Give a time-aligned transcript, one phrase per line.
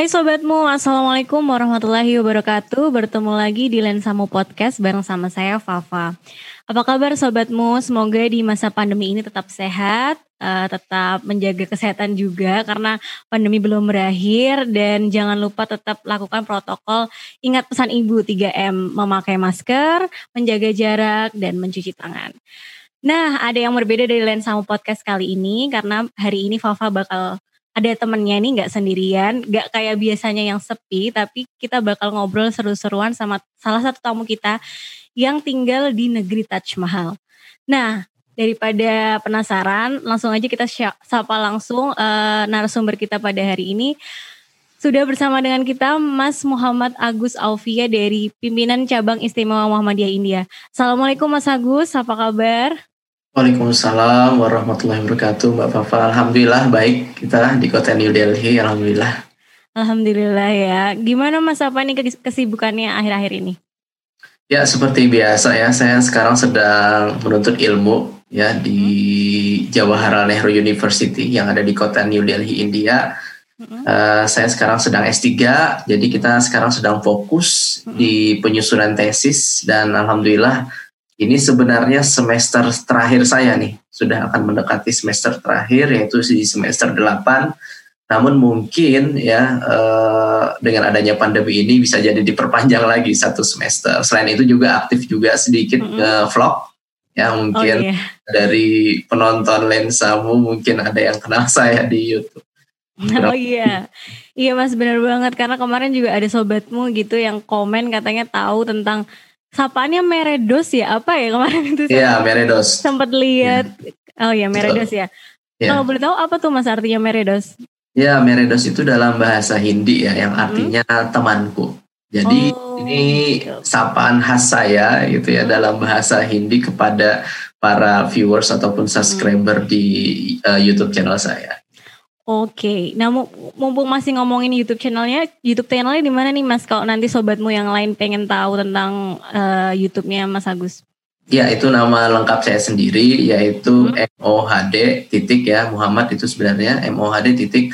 [0.00, 2.88] Hai sobatmu, Assalamualaikum warahmatullahi wabarakatuh.
[2.88, 6.16] Bertemu lagi di Lensamu Podcast bareng sama saya Fafa.
[6.64, 7.76] Apa kabar sobatmu?
[7.84, 12.96] Semoga di masa pandemi ini tetap sehat uh, Tetap menjaga kesehatan juga karena
[13.28, 14.72] pandemi belum berakhir.
[14.72, 17.12] Dan jangan lupa tetap lakukan protokol.
[17.44, 22.32] Ingat pesan ibu 3M Memakai masker, menjaga jarak, dan mencuci tangan.
[23.04, 27.36] Nah, ada yang berbeda dari Lensamu Podcast kali ini karena hari ini Fafa bakal
[27.70, 33.14] ada temennya nih nggak sendirian, nggak kayak biasanya yang sepi, tapi kita bakal ngobrol seru-seruan
[33.14, 34.58] sama salah satu tamu kita
[35.14, 37.14] yang tinggal di negeri Taj Mahal.
[37.70, 40.66] Nah, daripada penasaran, langsung aja kita
[41.04, 43.94] sapa langsung uh, narasumber kita pada hari ini.
[44.80, 50.40] Sudah bersama dengan kita Mas Muhammad Agus Aufia dari pimpinan cabang istimewa Muhammadiyah India.
[50.72, 52.89] Assalamualaikum Mas Agus, apa kabar?
[53.30, 56.10] Waalaikumsalam warahmatullahi wabarakatuh Mbak Fafa.
[56.10, 58.58] Alhamdulillah baik kita di kota New Delhi.
[58.58, 59.22] Alhamdulillah.
[59.70, 60.82] Alhamdulillah ya.
[60.98, 63.54] Gimana Mas apa nih kesibukannya akhir-akhir ini?
[64.50, 65.70] Ya seperti biasa ya.
[65.70, 68.82] Saya sekarang sedang menuntut ilmu ya di
[69.70, 73.14] Jawaharlal Nehru University yang ada di kota New Delhi, India.
[73.62, 75.36] Uh, saya sekarang sedang S3,
[75.86, 80.66] jadi kita sekarang sedang fokus di penyusunan tesis dan alhamdulillah
[81.20, 87.52] ini sebenarnya semester terakhir saya nih, sudah akan mendekati semester terakhir yaitu di semester 8.
[88.10, 94.00] Namun mungkin ya eh, dengan adanya pandemi ini bisa jadi diperpanjang lagi satu semester.
[94.00, 96.24] Selain itu juga aktif juga sedikit mm -hmm.
[96.32, 96.70] vlog
[97.14, 98.00] ya mungkin oh, yeah.
[98.24, 102.44] dari penonton lensamu mungkin ada yang kenal saya di YouTube.
[103.24, 103.88] Oh iya,
[104.36, 109.08] iya mas benar banget karena kemarin juga ada sobatmu gitu yang komen katanya tahu tentang
[109.54, 111.84] sapaannya Meredos ya apa ya kemarin itu?
[111.90, 112.68] Iya Meredos.
[112.80, 113.66] Sempat lihat.
[113.76, 114.28] Hmm.
[114.30, 115.06] Oh ya Meredos ya.
[115.58, 115.68] ya.
[115.74, 117.58] Kalau boleh tahu apa tuh mas artinya Meredos?
[117.94, 121.10] Ya Meredos itu dalam bahasa Hindi ya yang artinya hmm.
[121.10, 121.74] temanku.
[122.10, 125.50] Jadi oh, ini sapaan khas saya gitu ya hmm.
[125.50, 127.22] dalam bahasa Hindi kepada
[127.60, 129.68] para viewers ataupun subscriber hmm.
[129.68, 129.84] di
[130.42, 131.59] uh, YouTube channel saya.
[132.28, 133.10] Oke, nah
[133.56, 136.68] mumpung masih ngomongin YouTube channelnya, YouTube channelnya di mana nih Mas?
[136.68, 140.86] Kalau nanti sobatmu yang lain pengen tahu tentang uh, YouTube-nya Mas Agus.
[141.30, 144.18] Ya itu nama lengkap saya sendiri yaitu hmm.
[144.18, 147.72] MOHD titik ya Muhammad itu sebenarnya MOHD titik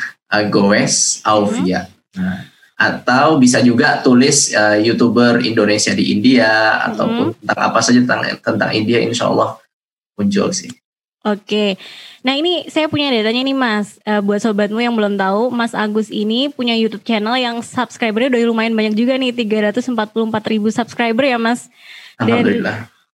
[0.53, 1.89] Goes Alvia.
[2.15, 2.21] Hmm.
[2.21, 2.41] Nah,
[2.77, 6.87] atau bisa juga tulis uh, youtuber Indonesia di India hmm.
[6.93, 9.57] ataupun tentang apa saja tentang tentang India Insya Allah
[10.17, 10.71] muncul sih.
[11.27, 11.75] Oke,
[12.23, 16.07] nah ini saya punya datanya nih Mas, uh, buat sobatmu yang belum tahu, Mas Agus
[16.07, 19.91] ini punya YouTube channel yang subscribernya udah lumayan banyak juga nih, 344
[20.47, 21.67] ribu subscriber ya Mas.
[22.23, 22.63] Dan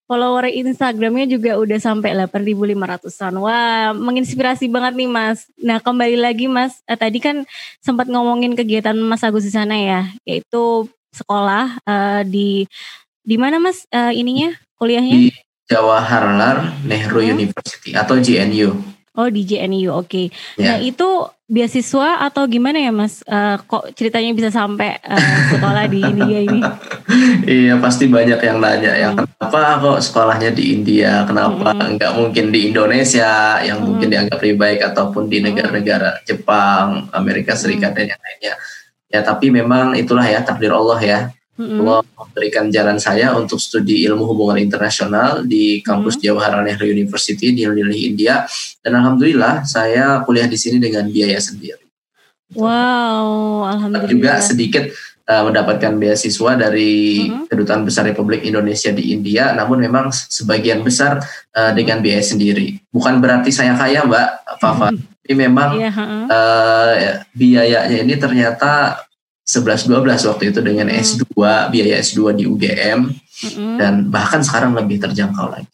[0.08, 3.36] follower Instagramnya juga udah sampai 8.500an.
[3.44, 5.52] Wah, menginspirasi banget nih Mas.
[5.60, 7.44] Nah kembali lagi Mas, uh, tadi kan
[7.84, 12.72] sempat ngomongin kegiatan Mas Agus di sana ya, yaitu sekolah uh, di
[13.28, 15.28] di mana Mas uh, ininya kuliahnya?
[15.28, 17.32] Di Jawaharlal Nehru hmm.
[17.36, 18.98] University atau JNU.
[19.18, 20.08] Oh di JNU, oke.
[20.08, 20.26] Okay.
[20.62, 20.78] Ya.
[20.78, 23.26] Nah itu beasiswa atau gimana ya mas?
[23.26, 26.62] Uh, kok ceritanya bisa sampai uh, sekolah di India ini?
[27.50, 29.42] iya pasti banyak yang nanya, yang hmm.
[29.42, 31.26] kenapa kok sekolahnya di India?
[31.26, 31.98] Kenapa hmm.
[31.98, 33.88] nggak mungkin di Indonesia yang hmm.
[33.90, 37.98] mungkin dianggap lebih baik ataupun di negara-negara Jepang, Amerika Serikat hmm.
[37.98, 38.54] dan yang lainnya?
[39.08, 41.20] Ya tapi memang itulah ya takdir Allah ya
[41.58, 46.26] hmm Allah memberikan jalan saya untuk studi ilmu hubungan internasional di kampus mm-hmm.
[46.30, 48.46] Jawaharlal Nehru University di New Delhi, India.
[48.80, 51.82] Dan alhamdulillah saya kuliah di sini dengan biaya sendiri.
[52.54, 54.08] Wow, alhamdulillah.
[54.08, 54.88] Juga sedikit
[55.28, 57.52] uh, mendapatkan beasiswa dari mm-hmm.
[57.52, 61.20] Kedutaan Besar Republik Indonesia di India, namun memang sebagian besar
[61.58, 62.80] uh, dengan biaya sendiri.
[62.88, 64.28] Bukan berarti saya kaya, Mbak
[64.64, 64.90] Fafa.
[64.94, 65.16] Mm-hmm.
[65.28, 66.26] Tapi memang yeah, uh-uh.
[66.32, 66.96] uh,
[67.36, 69.04] biayanya ini ternyata
[69.48, 71.00] 11-12 waktu itu dengan hmm.
[71.00, 71.24] S2
[71.72, 73.76] biaya S2 di UGM hmm.
[73.80, 75.72] dan bahkan sekarang lebih terjangkau lagi.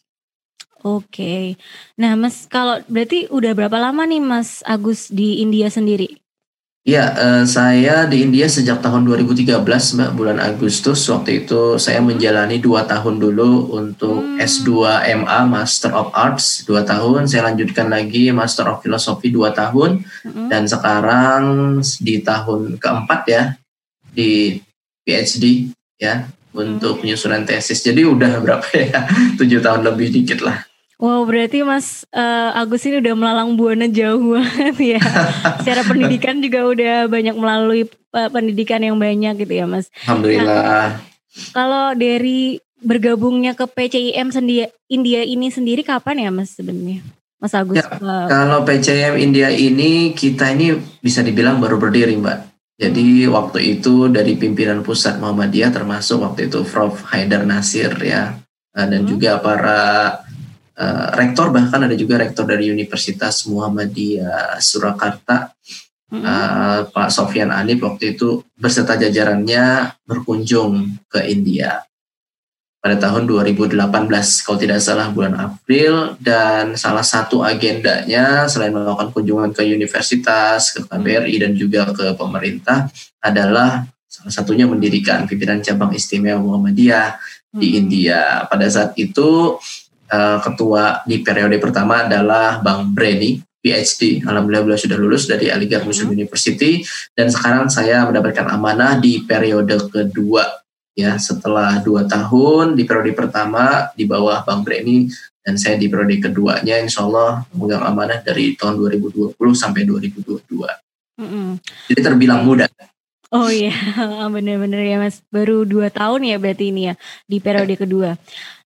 [0.84, 1.44] Oke, okay.
[1.96, 6.20] nah Mas kalau berarti udah berapa lama nih Mas Agus di India sendiri?
[6.84, 12.12] Ya, uh, saya di India sejak tahun 2013 Mbak bulan Agustus waktu itu saya hmm.
[12.12, 14.36] menjalani dua tahun dulu untuk hmm.
[14.36, 14.70] S2
[15.24, 20.52] MA Master of Arts dua tahun, saya lanjutkan lagi Master of Philosophy dua tahun hmm.
[20.52, 21.42] dan sekarang
[22.04, 23.56] di tahun keempat ya
[24.14, 24.62] di
[25.04, 25.68] PhD
[25.98, 27.82] ya untuk penyusunan tesis.
[27.82, 29.04] Jadi udah berapa ya?
[29.36, 30.64] Tujuh tahun lebih dikit lah.
[30.94, 35.02] Wow, berarti Mas uh, Agus ini udah melalang buana jauh banget ya.
[35.60, 39.90] Secara pendidikan juga udah banyak melalui uh, pendidikan yang banyak gitu ya, Mas.
[40.06, 40.46] Alhamdulillah.
[40.46, 40.88] Nah,
[41.50, 47.02] kalau dari bergabungnya ke PCIM sendiri India ini sendiri kapan ya, Mas sebenarnya?
[47.42, 47.74] Mas Agus.
[47.74, 52.53] Ya, uh, kalau PCIM India ini kita ini bisa dibilang baru berdiri, Mbak.
[52.74, 58.34] Jadi waktu itu dari pimpinan pusat Muhammadiyah termasuk waktu itu Prof Haidar Nasir ya
[58.74, 59.10] uh, dan hmm.
[59.14, 59.80] juga para
[60.74, 65.54] uh, rektor bahkan ada juga rektor dari Universitas Muhammadiyah Surakarta
[66.10, 66.22] hmm.
[66.26, 71.78] uh, Pak Sofyan Anip waktu itu beserta jajarannya berkunjung ke India
[72.84, 73.80] pada tahun 2018
[74.44, 80.84] kalau tidak salah bulan April dan salah satu agendanya selain melakukan kunjungan ke universitas, ke
[80.84, 82.92] KBRI dan juga ke pemerintah
[83.24, 87.16] adalah salah satunya mendirikan pimpinan cabang istimewa Muhammadiyah
[87.56, 87.60] hmm.
[87.64, 88.44] di India.
[88.52, 89.56] Pada saat itu
[90.12, 94.20] uh, ketua di periode pertama adalah Bang Breni PhD.
[94.28, 96.20] Alhamdulillah beliau sudah lulus dari Aligarh Muslim hmm.
[96.20, 96.84] University
[97.16, 100.63] dan sekarang saya mendapatkan amanah di periode kedua
[100.94, 105.10] ya setelah dua tahun di periode pertama di bawah Bang Breni
[105.42, 110.54] dan saya di periode keduanya insya Allah memegang amanah dari tahun 2020 sampai 2022
[111.18, 111.48] mm -hmm.
[111.90, 112.70] jadi terbilang muda
[113.34, 113.74] Oh iya,
[114.34, 115.18] bener-bener ya mas.
[115.26, 116.94] Baru dua tahun ya berarti ini ya
[117.26, 118.14] di periode kedua.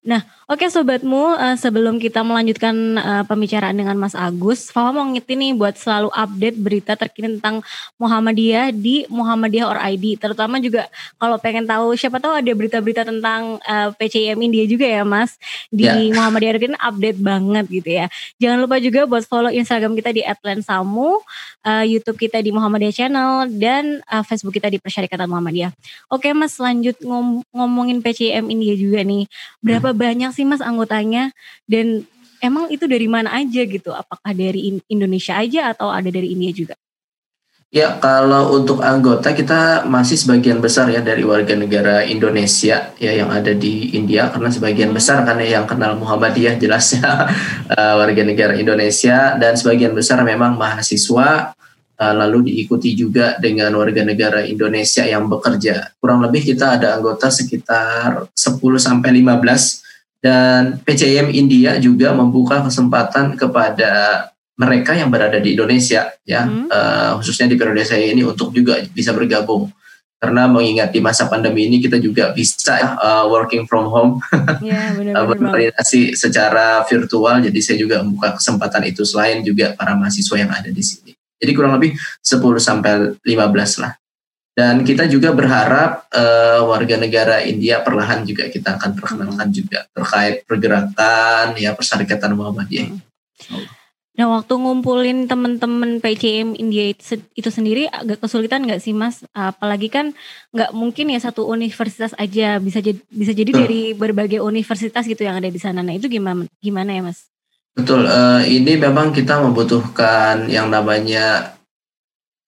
[0.07, 5.03] Nah, oke okay, sobatmu, uh, sebelum kita melanjutkan uh, pembicaraan dengan Mas Agus, Fawa mau
[5.03, 7.67] ngingetin nih buat selalu update berita terkini tentang
[7.99, 10.15] Muhammadiyah di Muhammadiyah or ID.
[10.15, 10.87] Terutama juga
[11.19, 15.35] kalau pengen tahu, siapa tahu ada berita-berita tentang uh, PCIM India juga ya Mas.
[15.67, 16.15] Di yeah.
[16.15, 18.07] Muhammadiyah ini update banget gitu ya.
[18.39, 21.19] Jangan lupa juga buat follow Instagram kita di @lensamu,
[21.67, 25.75] uh, YouTube kita di Muhammadiyah Channel, dan uh, Facebook kita di Persyarikatan Muhammadiyah.
[26.07, 29.27] Oke Mas, lanjut ngom ngomongin PCIM India juga nih.
[29.59, 31.31] Berapa banyak sih mas anggotanya
[31.69, 32.07] dan
[32.43, 33.91] emang itu dari mana aja gitu?
[33.95, 36.75] Apakah dari Indonesia aja atau ada dari India juga?
[37.69, 43.29] Ya, kalau untuk anggota kita masih sebagian besar ya dari warga negara Indonesia ya yang
[43.29, 44.97] ada di India karena sebagian hmm.
[44.97, 47.29] besar kan ya yang kenal Muhammadiyah jelasnya
[47.69, 51.53] uh, warga negara Indonesia dan sebagian besar memang mahasiswa
[51.99, 55.99] lalu diikuti juga dengan warga negara Indonesia yang bekerja.
[55.99, 63.35] Kurang lebih kita ada anggota sekitar 10 sampai 15 dan PCM India juga membuka kesempatan
[63.35, 64.27] kepada
[64.59, 66.47] mereka yang berada di Indonesia ya.
[66.47, 66.71] Hmm.
[66.71, 69.67] uh, khususnya di periode saya ini untuk juga bisa bergabung.
[70.19, 74.13] Karena mengingat di masa pandemi ini kita juga bisa uh, working from home.
[74.59, 80.51] Ya, berkoordinasi secara virtual jadi saya juga membuka kesempatan itu selain juga para mahasiswa yang
[80.51, 83.93] ada di sini jadi kurang lebih 10 sampai 15 lah
[84.59, 90.43] dan kita juga berharap uh, warga negara India perlahan juga kita akan perkenalkan juga terkait
[90.51, 92.91] pergerakan ya persyarikatan Muhammadiyah.
[92.91, 93.71] Hmm.
[94.19, 99.23] Nah waktu ngumpulin teman-teman PCM India itu, sendiri agak kesulitan nggak sih mas?
[99.31, 100.11] Apalagi kan
[100.51, 105.39] nggak mungkin ya satu universitas aja bisa jadi bisa jadi dari berbagai universitas gitu yang
[105.39, 105.87] ada di sana.
[105.87, 107.31] Nah itu gimana gimana ya mas?
[107.75, 111.59] Betul, uh, ini memang kita membutuhkan yang namanya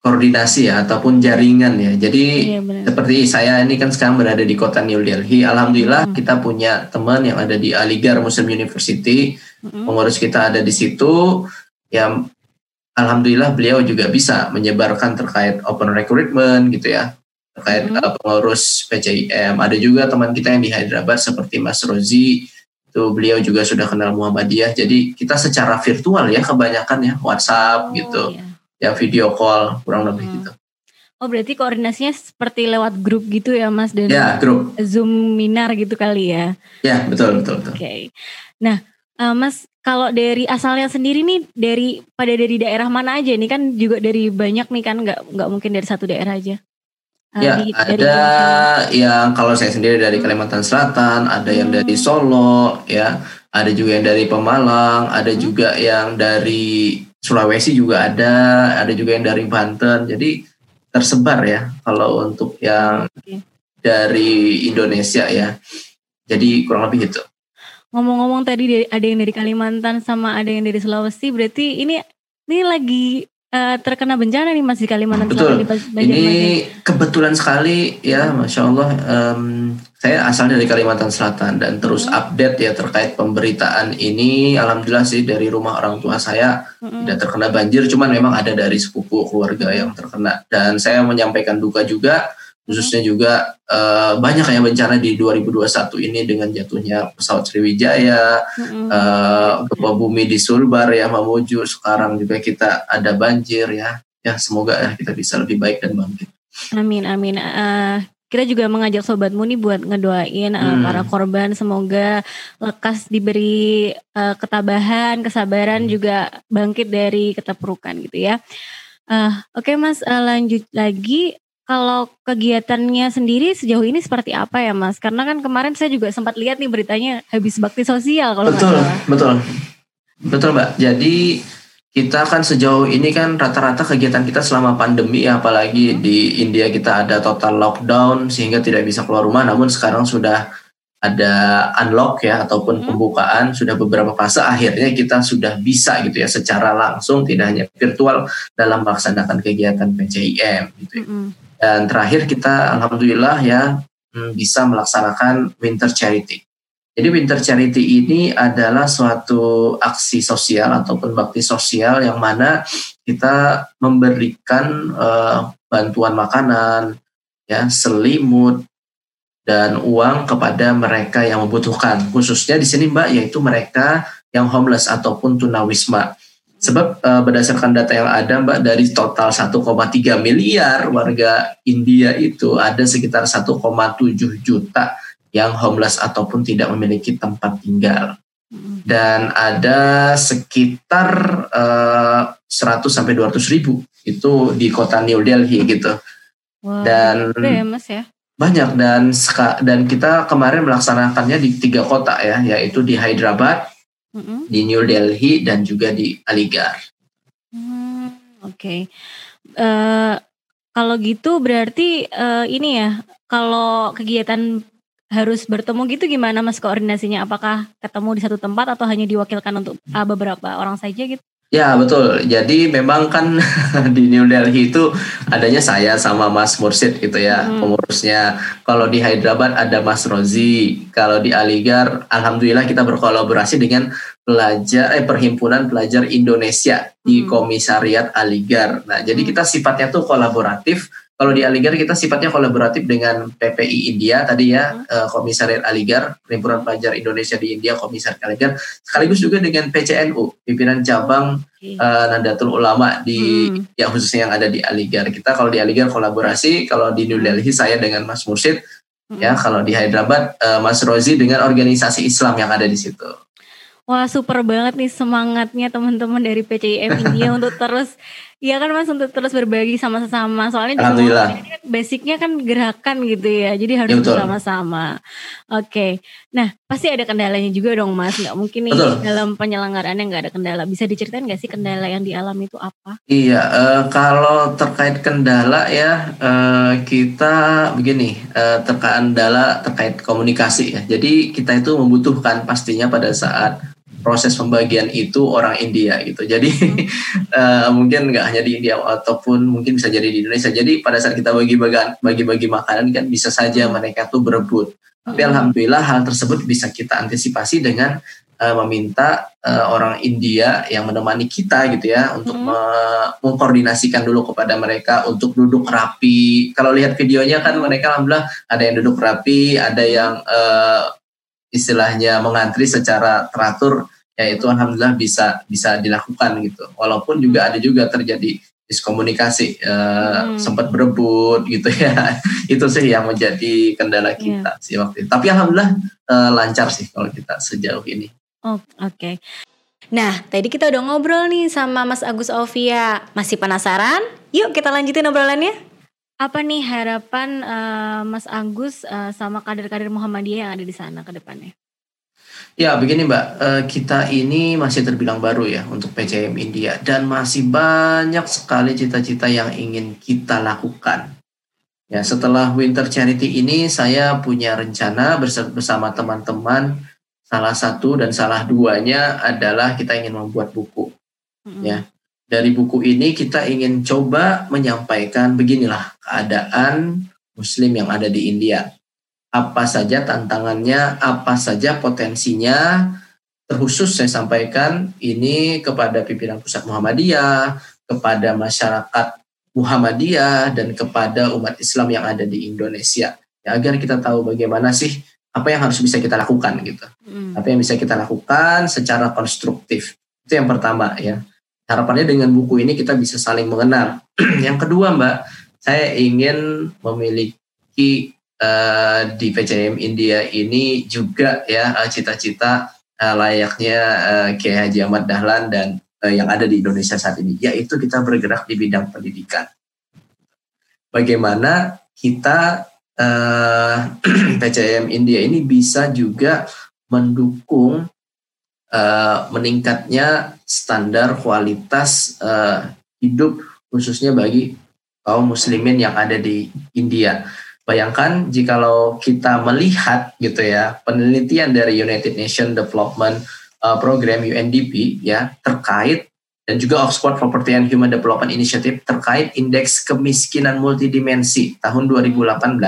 [0.00, 1.92] koordinasi ya ataupun jaringan ya.
[2.08, 5.44] Jadi iya, seperti saya ini kan sekarang berada di kota New Delhi.
[5.44, 6.16] Alhamdulillah hmm.
[6.16, 9.36] kita punya teman yang ada di Aligarh Muslim University.
[9.60, 9.84] Hmm.
[9.84, 11.44] Pengurus kita ada di situ.
[11.92, 12.08] Ya
[12.96, 17.12] alhamdulillah beliau juga bisa menyebarkan terkait open recruitment gitu ya.
[17.52, 18.00] Terkait hmm.
[18.00, 19.60] uh, pengurus PCIM.
[19.60, 22.48] Ada juga teman kita yang di Hyderabad seperti Mas Rozi
[22.90, 24.74] itu beliau juga sudah kenal Muhammadiyah.
[24.74, 28.24] Jadi kita secara virtual ya kebanyakan ya WhatsApp oh, gitu.
[28.34, 30.36] Iya ya video call kurang lebih hmm.
[30.40, 30.50] gitu.
[31.20, 34.72] Oh berarti koordinasinya seperti lewat grup gitu ya Mas dan ya, grup.
[34.80, 36.56] Zoom minar gitu kali ya?
[36.80, 37.76] Ya betul betul betul.
[37.76, 37.84] Oke.
[37.84, 38.00] Okay.
[38.56, 38.80] Nah
[39.20, 43.36] uh, Mas kalau dari asalnya sendiri nih dari pada dari daerah mana aja?
[43.36, 46.56] Ini kan juga dari banyak nih kan nggak nggak mungkin dari satu daerah aja.
[47.30, 51.58] Uh, ya di, ada dari yang kalau saya sendiri dari Kalimantan Selatan, ada hmm.
[51.62, 52.02] yang dari hmm.
[52.02, 53.22] Solo, ya,
[53.54, 55.38] ada juga yang dari Pemalang, ada hmm.
[55.38, 58.34] juga yang dari Sulawesi juga ada,
[58.82, 60.10] ada juga yang dari Banten.
[60.10, 60.42] Jadi
[60.90, 63.38] tersebar ya kalau untuk yang okay.
[63.78, 65.54] dari Indonesia ya.
[66.26, 67.22] Jadi kurang lebih gitu.
[67.94, 71.98] Ngomong-ngomong tadi ada yang dari Kalimantan sama ada yang dari Sulawesi, berarti ini
[72.50, 73.06] ini lagi
[73.50, 75.62] uh, terkena bencana nih masih Kalimantan Betul.
[75.66, 75.78] Selatan.
[75.98, 76.30] Ini
[76.82, 78.88] kebetulan sekali ya, masya Allah.
[79.06, 82.16] Um, saya asal dari Kalimantan Selatan dan terus hmm.
[82.16, 84.56] update ya terkait pemberitaan ini.
[84.56, 87.04] Alhamdulillah sih dari rumah orang tua saya hmm.
[87.04, 90.40] tidak terkena banjir, cuman memang ada dari sepupu keluarga yang terkena.
[90.48, 92.32] Dan saya menyampaikan duka juga
[92.70, 98.86] khususnya juga uh, banyak yang bencana di 2021 ini dengan jatuhnya pesawat Sriwijaya, mm-hmm.
[98.86, 104.78] uh, gempa bumi di Sulbar ya Mamuju, sekarang juga kita ada banjir ya, ya semoga
[104.78, 106.30] ya kita bisa lebih baik dan bangkit.
[106.78, 107.42] Amin amin.
[107.42, 110.82] Uh, kita juga mengajak sobatmu nih buat ngedoain uh, hmm.
[110.86, 112.22] para korban semoga
[112.62, 115.90] lekas diberi uh, ketabahan, kesabaran hmm.
[115.90, 118.38] juga bangkit dari keterpurukan gitu ya.
[119.10, 121.34] Uh, Oke okay, Mas, uh, lanjut lagi
[121.70, 124.98] kalau kegiatannya sendiri sejauh ini seperti apa ya Mas?
[124.98, 128.74] Karena kan kemarin saya juga sempat lihat nih beritanya habis bakti sosial kalau Betul,
[129.06, 129.34] betul.
[130.18, 130.82] Betul Mbak.
[130.82, 131.46] Jadi
[131.94, 137.06] kita kan sejauh ini kan rata-rata kegiatan kita selama pandemi ya apalagi di India kita
[137.06, 140.50] ada total lockdown sehingga tidak bisa keluar rumah namun sekarang sudah
[141.02, 141.34] ada
[141.82, 142.86] unlock ya ataupun hmm.
[142.86, 148.28] pembukaan sudah beberapa fase akhirnya kita sudah bisa gitu ya secara langsung tidak hanya virtual
[148.54, 151.06] dalam melaksanakan kegiatan PCIM gitu ya.
[151.06, 151.49] Hmm.
[151.60, 153.84] Dan terakhir kita alhamdulillah ya
[154.16, 156.40] hmm, bisa melaksanakan Winter Charity.
[156.96, 162.64] Jadi Winter Charity ini adalah suatu aksi sosial ataupun bakti sosial yang mana
[163.06, 166.98] kita memberikan uh, bantuan makanan,
[167.46, 168.66] ya selimut,
[169.46, 172.10] dan uang kepada mereka yang membutuhkan.
[172.10, 176.18] Khususnya di sini Mbak yaitu mereka yang homeless ataupun tunawisma.
[176.60, 182.84] Sebab e, berdasarkan data yang ada Mbak dari total 1,3 miliar warga India itu ada
[182.84, 183.56] sekitar 1,7
[184.44, 184.92] juta
[185.32, 188.20] yang homeless ataupun tidak memiliki tempat tinggal.
[188.84, 191.08] Dan ada sekitar
[191.48, 191.64] e,
[192.44, 195.96] 100 sampai 200 ribu itu di kota New Delhi gitu.
[196.60, 198.04] Wow, dan ya Mas ya
[198.40, 199.12] banyak dan
[199.60, 203.68] dan kita kemarin melaksanakannya di tiga kota ya, yaitu di Hyderabad,
[204.14, 204.40] mm-hmm.
[204.50, 206.80] di New Delhi dan juga di Aligarh.
[207.50, 208.14] Hmm,
[208.46, 208.80] Oke, okay.
[209.58, 210.16] uh, eh,
[210.70, 214.62] kalau gitu berarti uh, ini ya, kalau kegiatan
[215.10, 217.26] harus bertemu gitu gimana mas koordinasinya?
[217.26, 221.22] Apakah ketemu di satu tempat atau hanya diwakilkan untuk uh, beberapa orang saja gitu?
[221.50, 222.30] Ya betul.
[222.30, 223.34] Jadi memang kan
[223.96, 224.94] di New Delhi itu
[225.26, 227.58] adanya saya sama Mas Mursid gitu ya hmm.
[227.58, 228.38] pengurusnya.
[228.62, 230.86] Kalau di Hyderabad ada Mas Rozi.
[230.94, 233.90] Kalau di Aligar, alhamdulillah kita berkolaborasi dengan
[234.22, 237.26] pelajar eh perhimpunan pelajar Indonesia di hmm.
[237.26, 238.86] Komisariat Aligar.
[238.86, 239.28] Nah jadi hmm.
[239.34, 240.86] kita sifatnya tuh kolaboratif
[241.20, 244.88] kalau di Aligar kita sifatnya kolaboratif dengan PPI India tadi ya hmm.
[244.88, 250.80] uh, Komisariat Aligar Perhimpunan Pelajar Indonesia di India Komisariat Aligar sekaligus juga dengan PCNU pimpinan
[250.80, 251.76] cabang okay.
[251.76, 253.76] uh, eh, Nahdlatul Ulama di hmm.
[253.76, 257.44] ya khususnya yang ada di Aligar kita kalau di Aligar kolaborasi kalau di New Delhi
[257.52, 258.64] saya dengan Mas Mursid
[259.12, 259.20] hmm.
[259.20, 263.04] ya kalau di Hyderabad uh, Mas Rozi dengan organisasi Islam yang ada di situ.
[263.84, 267.98] Wah super banget nih semangatnya teman-teman dari PCIM India untuk terus
[268.40, 271.28] Iya kan mas untuk terus berbagi sama sesama soalnya Alhamdulillah.
[271.28, 274.96] Kan basicnya kan gerakan gitu ya jadi harus ya, bersama-sama.
[275.52, 275.92] Oke, okay.
[276.32, 278.96] nah pasti ada kendalanya juga dong mas nggak mungkin nih betul.
[279.04, 282.96] dalam penyelenggaraannya nggak ada kendala bisa diceritain nggak sih kendala yang dialami itu apa?
[283.06, 287.34] Iya uh, kalau terkait kendala ya uh, kita
[287.76, 293.69] begini uh, terkait kendala terkait komunikasi ya jadi kita itu membutuhkan pastinya pada saat
[294.00, 296.24] proses pembagian itu orang India gitu.
[296.24, 296.50] Jadi
[297.32, 300.50] uh, mungkin nggak hanya di India ataupun mungkin bisa jadi di Indonesia.
[300.52, 304.74] Jadi pada saat kita bagi-bagi bagi-bagi makanan kan bisa saja mereka tuh berebut.
[305.00, 307.98] Tapi alhamdulillah hal tersebut bisa kita antisipasi dengan
[308.40, 313.20] uh, meminta uh, orang India yang menemani kita gitu ya untuk hmm.
[313.20, 316.52] mengkoordinasikan dulu kepada mereka untuk duduk rapi.
[316.56, 320.99] Kalau lihat videonya kan mereka alhamdulillah ada yang duduk rapi, ada yang uh,
[321.50, 327.88] istilahnya mengantri secara teratur ya itu alhamdulillah bisa bisa dilakukan gitu walaupun juga ada juga
[327.88, 328.38] terjadi
[328.70, 330.38] miskomunikasi uh, hmm.
[330.38, 332.20] sempat berebut gitu ya
[332.52, 334.18] itu sih yang menjadi kendala iya.
[334.20, 334.62] kita yeah.
[334.62, 335.70] sih waktu itu tapi alhamdulillah
[336.06, 338.06] uh, lancar sih kalau kita sejauh ini
[338.46, 339.16] oh, oke okay.
[339.90, 343.02] Nah, tadi kita udah ngobrol nih sama Mas Agus Ovia.
[343.10, 343.98] Masih penasaran?
[344.30, 345.50] Yuk kita lanjutin obrolannya.
[346.20, 351.16] Apa nih harapan uh, Mas Agus uh, sama kader-kader Muhammadiyah yang ada di sana ke
[351.16, 351.56] depannya?
[352.60, 357.48] Ya begini Mbak, uh, kita ini masih terbilang baru ya untuk PCM India dan masih
[357.48, 361.16] banyak sekali cita-cita yang ingin kita lakukan.
[361.88, 365.16] Ya setelah Winter Charity ini saya punya rencana
[365.56, 366.84] bersama teman-teman
[367.24, 370.92] salah satu dan salah duanya adalah kita ingin membuat buku.
[371.48, 371.64] Mm -hmm.
[371.64, 371.78] Ya
[372.30, 377.02] dari buku ini kita ingin coba menyampaikan beginilah keadaan
[377.34, 378.70] muslim yang ada di India.
[379.34, 382.86] Apa saja tantangannya, apa saja potensinya,
[383.50, 387.58] terkhusus saya sampaikan ini kepada pimpinan pusat Muhammadiyah,
[387.90, 389.06] kepada masyarakat
[389.50, 393.18] Muhammadiyah dan kepada umat Islam yang ada di Indonesia.
[393.42, 395.02] Ya, agar kita tahu bagaimana sih
[395.34, 396.86] apa yang harus bisa kita lakukan gitu.
[397.06, 397.34] Hmm.
[397.34, 399.98] Apa yang bisa kita lakukan secara konstruktif.
[400.22, 401.18] Itu yang pertama ya.
[401.70, 404.02] Harapannya dengan buku ini kita bisa saling mengenal.
[404.46, 405.16] yang kedua Mbak,
[405.62, 408.10] saya ingin memiliki
[408.42, 415.06] uh, di PCM India ini juga ya eh, cita-cita uh, layaknya uh, Kiai Haji Ahmad
[415.06, 419.46] Dahlan dan uh, yang ada di Indonesia saat ini, yaitu kita bergerak di bidang pendidikan.
[420.90, 422.66] bagaimana kita
[423.06, 423.78] uh,
[424.42, 426.50] PCM India ini bisa juga
[426.90, 427.86] mendukung
[428.74, 432.70] uh, meningkatnya standar kualitas uh,
[433.02, 434.58] hidup khususnya bagi
[435.06, 437.26] kaum muslimin yang ada di India.
[437.66, 443.22] Bayangkan jikalau kita melihat gitu ya penelitian dari United Nations Development
[443.62, 446.10] uh, Program UNDP ya terkait
[446.50, 452.58] dan juga Oxford Property and Human Development Initiative terkait indeks kemiskinan multidimensi tahun 2018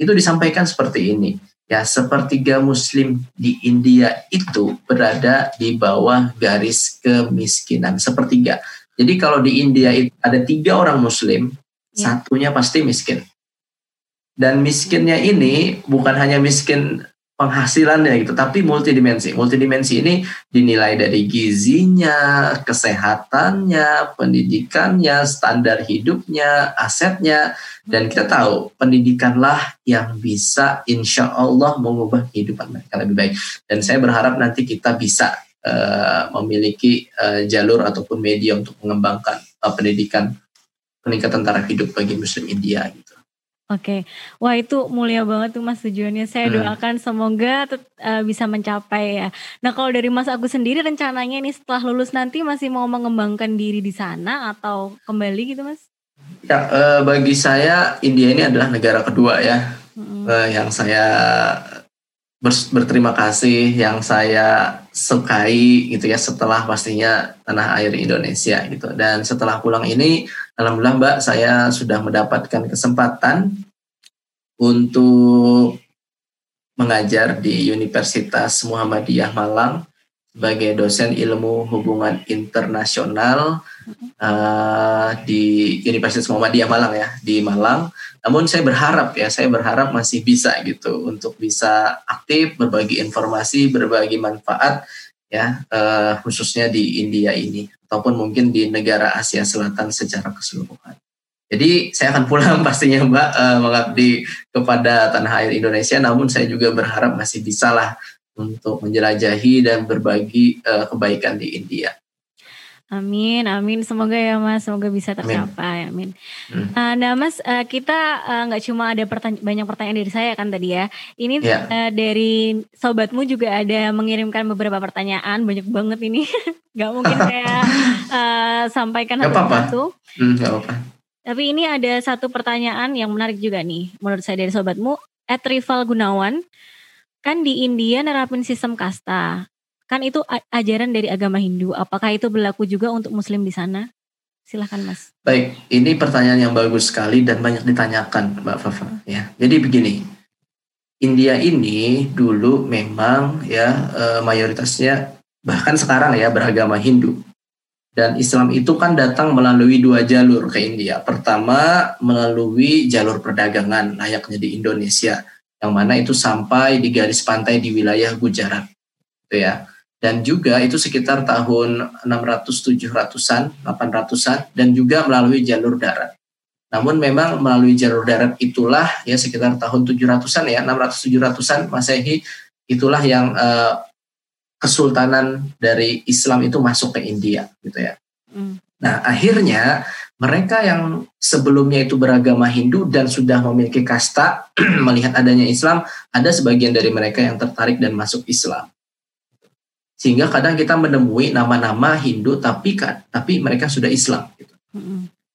[0.00, 1.36] itu disampaikan seperti ini
[1.70, 8.58] ya sepertiga muslim di India itu berada di bawah garis kemiskinan sepertiga
[8.98, 11.54] jadi kalau di India itu ada tiga orang muslim
[11.94, 12.18] ya.
[12.18, 13.22] satunya pasti miskin
[14.34, 17.06] dan miskinnya ini bukan hanya miskin
[17.40, 19.32] penghasilannya gitu, tapi multidimensi.
[19.32, 20.20] Multidimensi ini
[20.52, 27.56] dinilai dari gizinya, kesehatannya, pendidikannya, standar hidupnya, asetnya,
[27.88, 33.32] dan kita tahu pendidikanlah yang bisa insya Allah mengubah kehidupan mereka lebih baik.
[33.64, 35.32] Dan saya berharap nanti kita bisa
[35.64, 40.36] uh, memiliki uh, jalur ataupun media untuk mengembangkan uh, pendidikan
[41.00, 43.09] peningkatan taraf hidup bagi Muslim India gitu.
[43.70, 44.02] Oke,
[44.42, 46.26] wah itu mulia banget tuh Mas tujuannya.
[46.26, 46.54] Saya hmm.
[46.58, 47.70] doakan semoga
[48.02, 49.28] uh, bisa mencapai ya.
[49.62, 53.78] Nah kalau dari Mas aku sendiri rencananya ini setelah lulus nanti masih mau mengembangkan diri
[53.78, 55.86] di sana atau kembali gitu Mas?
[56.42, 60.26] Ya uh, bagi saya India ini adalah negara kedua ya hmm.
[60.26, 61.06] uh, yang saya
[62.40, 68.90] ber berterima kasih, yang saya sukai gitu ya setelah pastinya tanah air Indonesia gitu.
[68.96, 70.24] Dan setelah pulang ini
[70.60, 73.64] Alhamdulillah Mbak, saya sudah mendapatkan kesempatan
[74.60, 75.80] untuk
[76.76, 79.88] mengajar di Universitas Muhammadiyah Malang
[80.28, 83.64] sebagai dosen ilmu hubungan internasional
[84.20, 87.88] uh, di Universitas Muhammadiyah Malang ya di Malang.
[88.20, 94.20] Namun saya berharap ya, saya berharap masih bisa gitu untuk bisa aktif berbagi informasi, berbagi
[94.20, 94.84] manfaat
[95.30, 100.98] ya uh, khususnya di India ini ataupun mungkin di negara Asia Selatan secara keseluruhan.
[101.50, 104.10] Jadi saya akan pulang pastinya Mbak uh, mengabdi
[104.50, 107.94] kepada tanah air Indonesia, namun saya juga berharap masih bisa lah
[108.38, 111.94] untuk menjelajahi dan berbagi uh, kebaikan di India.
[112.90, 113.86] Amin, amin.
[113.86, 115.86] Semoga ya Mas, semoga bisa tercapai.
[115.86, 116.10] Amin.
[116.50, 116.74] Hmm.
[116.74, 117.94] Uh, nah Mas, uh, kita
[118.50, 120.90] nggak uh, cuma ada pertanya banyak pertanyaan dari saya kan tadi ya.
[121.14, 121.70] Ini yeah.
[121.70, 121.86] Ya.
[121.86, 126.26] uh, dari sobatmu juga ada mengirimkan beberapa pertanyaan, banyak banget ini.
[126.78, 127.62] gak mungkin saya
[128.10, 129.94] uh, sampaikan satu-satu.
[130.18, 130.74] Hmm, gak apa-apa.
[131.22, 134.98] Tapi ini ada satu pertanyaan yang menarik juga nih, menurut saya dari sobatmu.
[135.30, 136.42] At Rival Gunawan,
[137.22, 139.49] kan di India nerapin sistem kasta
[139.90, 140.22] Kan itu
[140.54, 141.74] ajaran dari agama Hindu.
[141.74, 143.90] Apakah itu berlaku juga untuk Muslim di sana?
[144.46, 145.10] Silahkan Mas.
[145.26, 148.86] Baik, ini pertanyaan yang bagus sekali dan banyak ditanyakan Mbak Fafa.
[149.02, 150.06] Ya, jadi begini,
[151.02, 157.26] India ini dulu memang ya eh, mayoritasnya bahkan sekarang ya beragama Hindu.
[157.90, 161.02] Dan Islam itu kan datang melalui dua jalur ke India.
[161.02, 165.26] Pertama melalui jalur perdagangan layaknya di Indonesia,
[165.58, 168.70] yang mana itu sampai di garis pantai di wilayah Gujarat,
[169.26, 169.66] gitu ya
[170.00, 176.16] dan juga itu sekitar tahun 600-700-an, 800-an dan juga melalui jalur darat.
[176.72, 182.24] Namun memang melalui jalur darat itulah ya sekitar tahun 700-an ya, 600-700-an Masehi
[182.64, 183.84] itulah yang uh,
[184.56, 188.00] kesultanan dari Islam itu masuk ke India gitu ya.
[188.32, 188.56] Mm.
[188.80, 189.84] Nah, akhirnya
[190.16, 194.48] mereka yang sebelumnya itu beragama Hindu dan sudah memiliki kasta
[194.86, 198.72] melihat adanya Islam, ada sebagian dari mereka yang tertarik dan masuk Islam.
[200.00, 204.56] Sehingga kadang kita menemui nama-nama Hindu tapi kan tapi mereka sudah Islam gitu.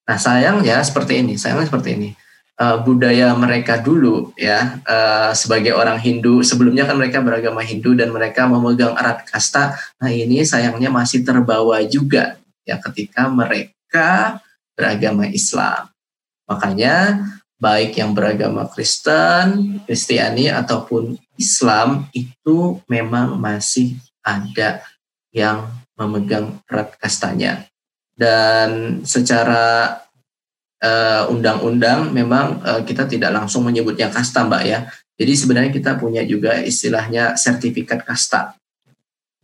[0.06, 2.10] Nah, sayang ya seperti ini, sayangnya seperti ini.
[2.56, 8.10] Uh, budaya mereka dulu ya uh, sebagai orang Hindu sebelumnya kan mereka beragama Hindu dan
[8.10, 9.78] mereka memegang erat kasta.
[10.01, 14.39] Nah, ini sayangnya masih terbawa juga ya ketika mereka
[14.73, 15.93] beragama Islam.
[16.49, 17.28] Makanya
[17.60, 24.81] baik yang beragama Kristen, Kristiani ataupun Islam itu memang masih ada
[25.29, 27.69] yang memegang erat kastanya.
[28.15, 30.01] Dan secara
[30.81, 34.89] uh, undang-undang memang uh, kita tidak langsung menyebutnya kasta Mbak ya.
[35.15, 38.57] Jadi sebenarnya kita punya juga istilahnya sertifikat kasta.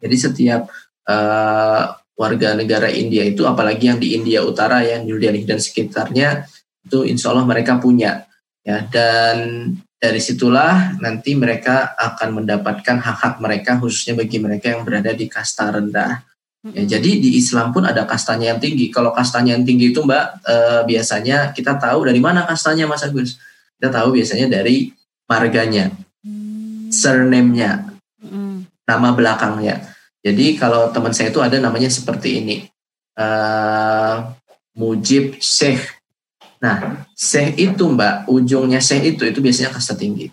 [0.02, 0.68] Jadi setiap
[1.08, 1.84] uh,
[2.18, 6.46] warga negara India itu apalagi yang di India Utara ya New Delhi dan sekitarnya
[6.82, 8.26] itu insya Allah mereka punya
[8.62, 9.70] ya dan
[10.02, 15.70] dari situlah nanti mereka akan mendapatkan hak-hak mereka khususnya bagi mereka yang berada di kasta
[15.70, 16.26] rendah.
[16.62, 18.90] Ya, jadi di Islam pun ada kastanya yang tinggi.
[18.90, 20.56] Kalau kastanya yang tinggi itu Mbak e,
[20.90, 23.38] biasanya kita tahu dari mana kastanya Mas Agus.
[23.78, 24.94] Kita tahu biasanya dari
[25.26, 25.90] marganya,
[26.22, 26.94] mm.
[26.94, 27.92] surname-nya,
[28.86, 29.80] nama belakangnya.
[30.22, 32.58] Jadi kalau teman saya itu ada namanya seperti ini,
[33.18, 34.30] uh,
[34.78, 36.01] Mujib Syekh.
[36.62, 40.30] Nah, Syekh itu Mbak, ujungnya Syekh itu itu biasanya kasta tinggi.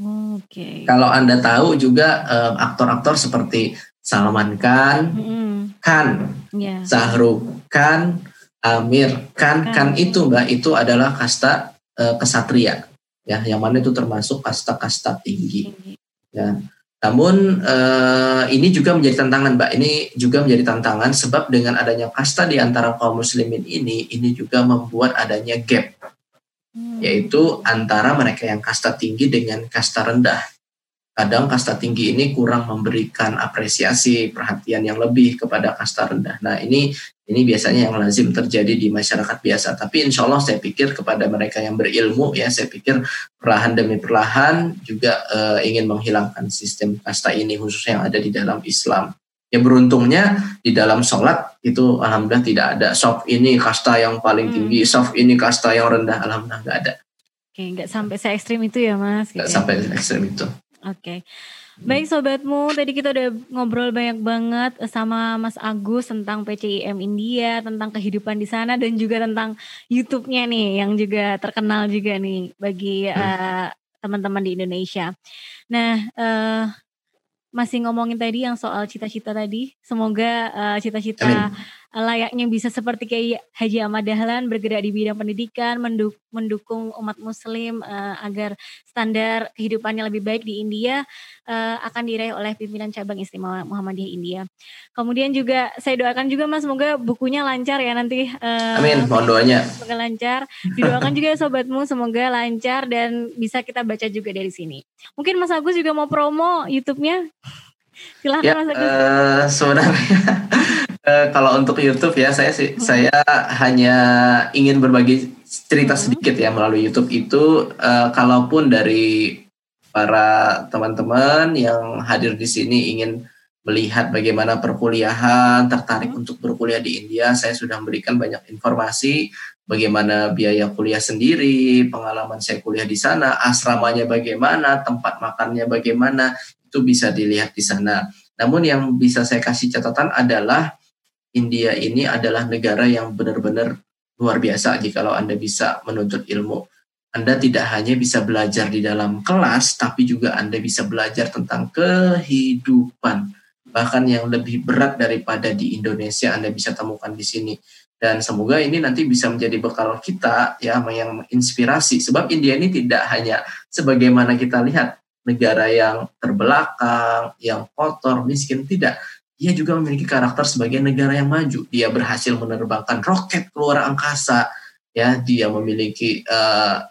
[0.00, 0.50] Oke.
[0.50, 0.76] Okay.
[0.82, 2.26] Kalau anda tahu juga
[2.58, 5.78] aktor aktor-aktor seperti Salman Khan, mm-hmm.
[5.78, 6.08] Khan,
[6.56, 6.82] yeah.
[6.82, 8.18] Zahruk Khan,
[8.64, 12.90] Amir Khan, Khan itu Mbak itu adalah kasta uh, kesatria,
[13.22, 15.70] ya, yang mana itu termasuk kasta-kasta tinggi.
[15.70, 15.92] tinggi.
[16.34, 16.58] Ya.
[17.00, 19.70] Namun uh, ini juga menjadi tantangan, Mbak.
[19.80, 24.60] Ini juga menjadi tantangan sebab dengan adanya kasta di antara kaum muslimin ini, ini juga
[24.60, 25.96] membuat adanya gap,
[26.76, 27.00] hmm.
[27.00, 30.44] yaitu antara mereka yang kasta tinggi dengan kasta rendah
[31.20, 36.40] kadang kasta tinggi ini kurang memberikan apresiasi perhatian yang lebih kepada kasta rendah.
[36.40, 36.96] Nah ini
[37.30, 39.78] ini biasanya yang lazim terjadi di masyarakat biasa.
[39.78, 43.06] Tapi insya Allah saya pikir kepada mereka yang berilmu ya saya pikir
[43.38, 48.58] perlahan demi perlahan juga uh, ingin menghilangkan sistem kasta ini khususnya yang ada di dalam
[48.66, 49.14] Islam.
[49.50, 54.54] Ya beruntungnya di dalam sholat itu alhamdulillah tidak ada soft ini kasta yang paling hmm.
[54.54, 56.92] tinggi, soft ini kasta yang rendah, alhamdulillah nggak ada.
[57.50, 59.34] Oke, nggak sampai se ekstrim itu ya mas?
[59.34, 59.54] Nggak gitu ya?
[59.54, 60.46] sampai se ekstrim itu.
[60.46, 60.98] Oke.
[61.02, 61.18] Okay.
[61.80, 67.88] Baik sobatmu, tadi kita udah ngobrol banyak banget sama Mas Agus tentang PCIM India, tentang
[67.88, 69.56] kehidupan di sana dan juga tentang
[69.88, 75.16] YouTube-nya nih yang juga terkenal juga nih bagi uh, teman-teman di Indonesia.
[75.72, 76.68] Nah, uh,
[77.48, 81.48] masih ngomongin tadi yang soal cita-cita tadi, semoga uh, cita-cita
[81.90, 85.82] layaknya bisa seperti kayak Haji Ahmad Dahlan bergerak di bidang pendidikan,
[86.30, 88.54] mendukung umat Muslim uh, agar
[88.86, 91.02] standar kehidupannya lebih baik di India
[91.50, 94.40] uh, akan diraih oleh pimpinan cabang istimewa Muhammadiyah India.
[94.94, 98.30] Kemudian juga saya doakan juga Mas semoga bukunya lancar ya nanti.
[98.38, 99.66] Uh, Amin, mohon doanya.
[99.66, 100.40] Semoga lancar.
[100.62, 104.86] Didoakan juga sobatmu semoga lancar dan bisa kita baca juga dari sini.
[105.18, 107.26] Mungkin Mas Agus juga mau promo YouTube-nya.
[108.22, 108.86] Silahkan ya, Mas Agus.
[108.86, 110.86] Uh, sebenarnya
[111.30, 112.82] kalau untuk YouTube ya saya sih hmm.
[112.82, 113.16] saya
[113.62, 113.96] hanya
[114.56, 116.02] ingin berbagi cerita hmm.
[116.02, 119.42] sedikit ya melalui YouTube itu uh, kalaupun dari
[119.90, 123.26] para teman-teman yang hadir di sini ingin
[123.60, 126.20] melihat bagaimana perkuliahan, tertarik hmm.
[126.24, 129.28] untuk berkuliah di India, saya sudah memberikan banyak informasi
[129.70, 136.34] bagaimana biaya kuliah sendiri, pengalaman saya kuliah di sana, asramanya bagaimana, tempat makannya bagaimana,
[136.66, 138.10] itu bisa dilihat di sana.
[138.34, 140.79] Namun yang bisa saya kasih catatan adalah
[141.34, 143.78] India ini adalah negara yang benar-benar
[144.20, 146.66] luar biasa jikalau Anda bisa menuntut ilmu.
[147.10, 153.34] Anda tidak hanya bisa belajar di dalam kelas, tapi juga Anda bisa belajar tentang kehidupan.
[153.70, 157.54] Bahkan yang lebih berat daripada di Indonesia Anda bisa temukan di sini.
[158.00, 161.98] Dan semoga ini nanti bisa menjadi bekal kita ya yang menginspirasi.
[162.00, 169.02] Sebab India ini tidak hanya sebagaimana kita lihat negara yang terbelakang, yang kotor, miskin, tidak
[169.40, 171.64] ia juga memiliki karakter sebagai negara yang maju.
[171.72, 174.52] Dia berhasil menerbangkan roket keluar angkasa,
[174.92, 175.16] ya.
[175.16, 176.84] Dia memiliki uh,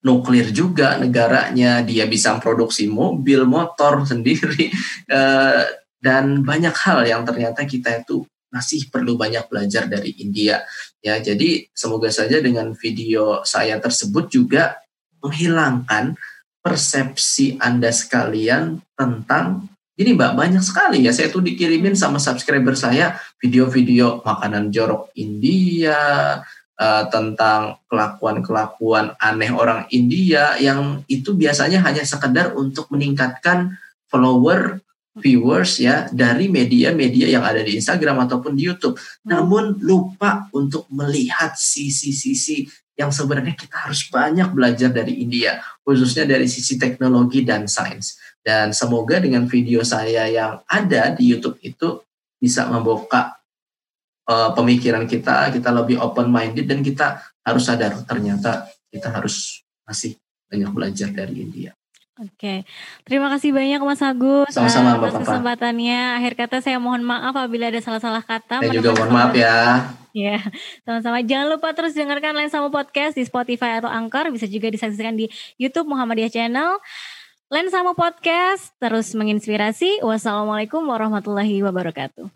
[0.00, 1.84] nuklir juga negaranya.
[1.84, 4.72] Dia bisa memproduksi mobil, motor sendiri,
[5.12, 5.68] uh,
[6.00, 10.64] dan banyak hal yang ternyata kita itu masih perlu banyak belajar dari India.
[11.04, 14.80] Ya, jadi semoga saja dengan video saya tersebut juga
[15.20, 16.16] menghilangkan
[16.64, 21.10] persepsi Anda sekalian tentang ini Mbak banyak sekali ya.
[21.10, 26.38] Saya tuh dikirimin sama subscriber saya video-video makanan jorok India,
[26.78, 33.74] uh, tentang kelakuan-kelakuan aneh orang India yang itu biasanya hanya sekedar untuk meningkatkan
[34.06, 34.80] follower
[35.18, 38.94] viewers ya dari media-media yang ada di Instagram ataupun di YouTube.
[39.26, 46.50] Namun lupa untuk melihat sisi-sisi yang sebenarnya kita harus banyak belajar dari India, khususnya dari
[46.50, 48.18] sisi teknologi dan sains.
[48.48, 52.00] Dan semoga dengan video saya yang ada di YouTube itu
[52.40, 53.36] bisa membuka
[54.24, 60.16] uh, pemikiran kita, kita lebih open minded dan kita harus sadar ternyata kita harus masih
[60.48, 61.76] banyak belajar dari India.
[62.18, 62.66] Oke,
[63.06, 66.18] terima kasih banyak Mas Agus Sama-sama Mbak kesempatannya.
[66.18, 68.58] Akhir kata saya mohon maaf apabila ada salah-salah kata.
[68.58, 69.86] Saya juga mohon maaf ya.
[70.10, 70.42] Ya,
[70.82, 71.22] sama-sama.
[71.22, 74.34] Jangan lupa terus dengarkan Lensamu Podcast di Spotify atau Anchor.
[74.34, 75.30] Bisa juga disaksikan di
[75.62, 76.82] YouTube Muhammadiyah Channel.
[77.48, 80.04] Lensa sama podcast terus menginspirasi.
[80.04, 82.28] Wassalamualaikum warahmatullahi wabarakatuh.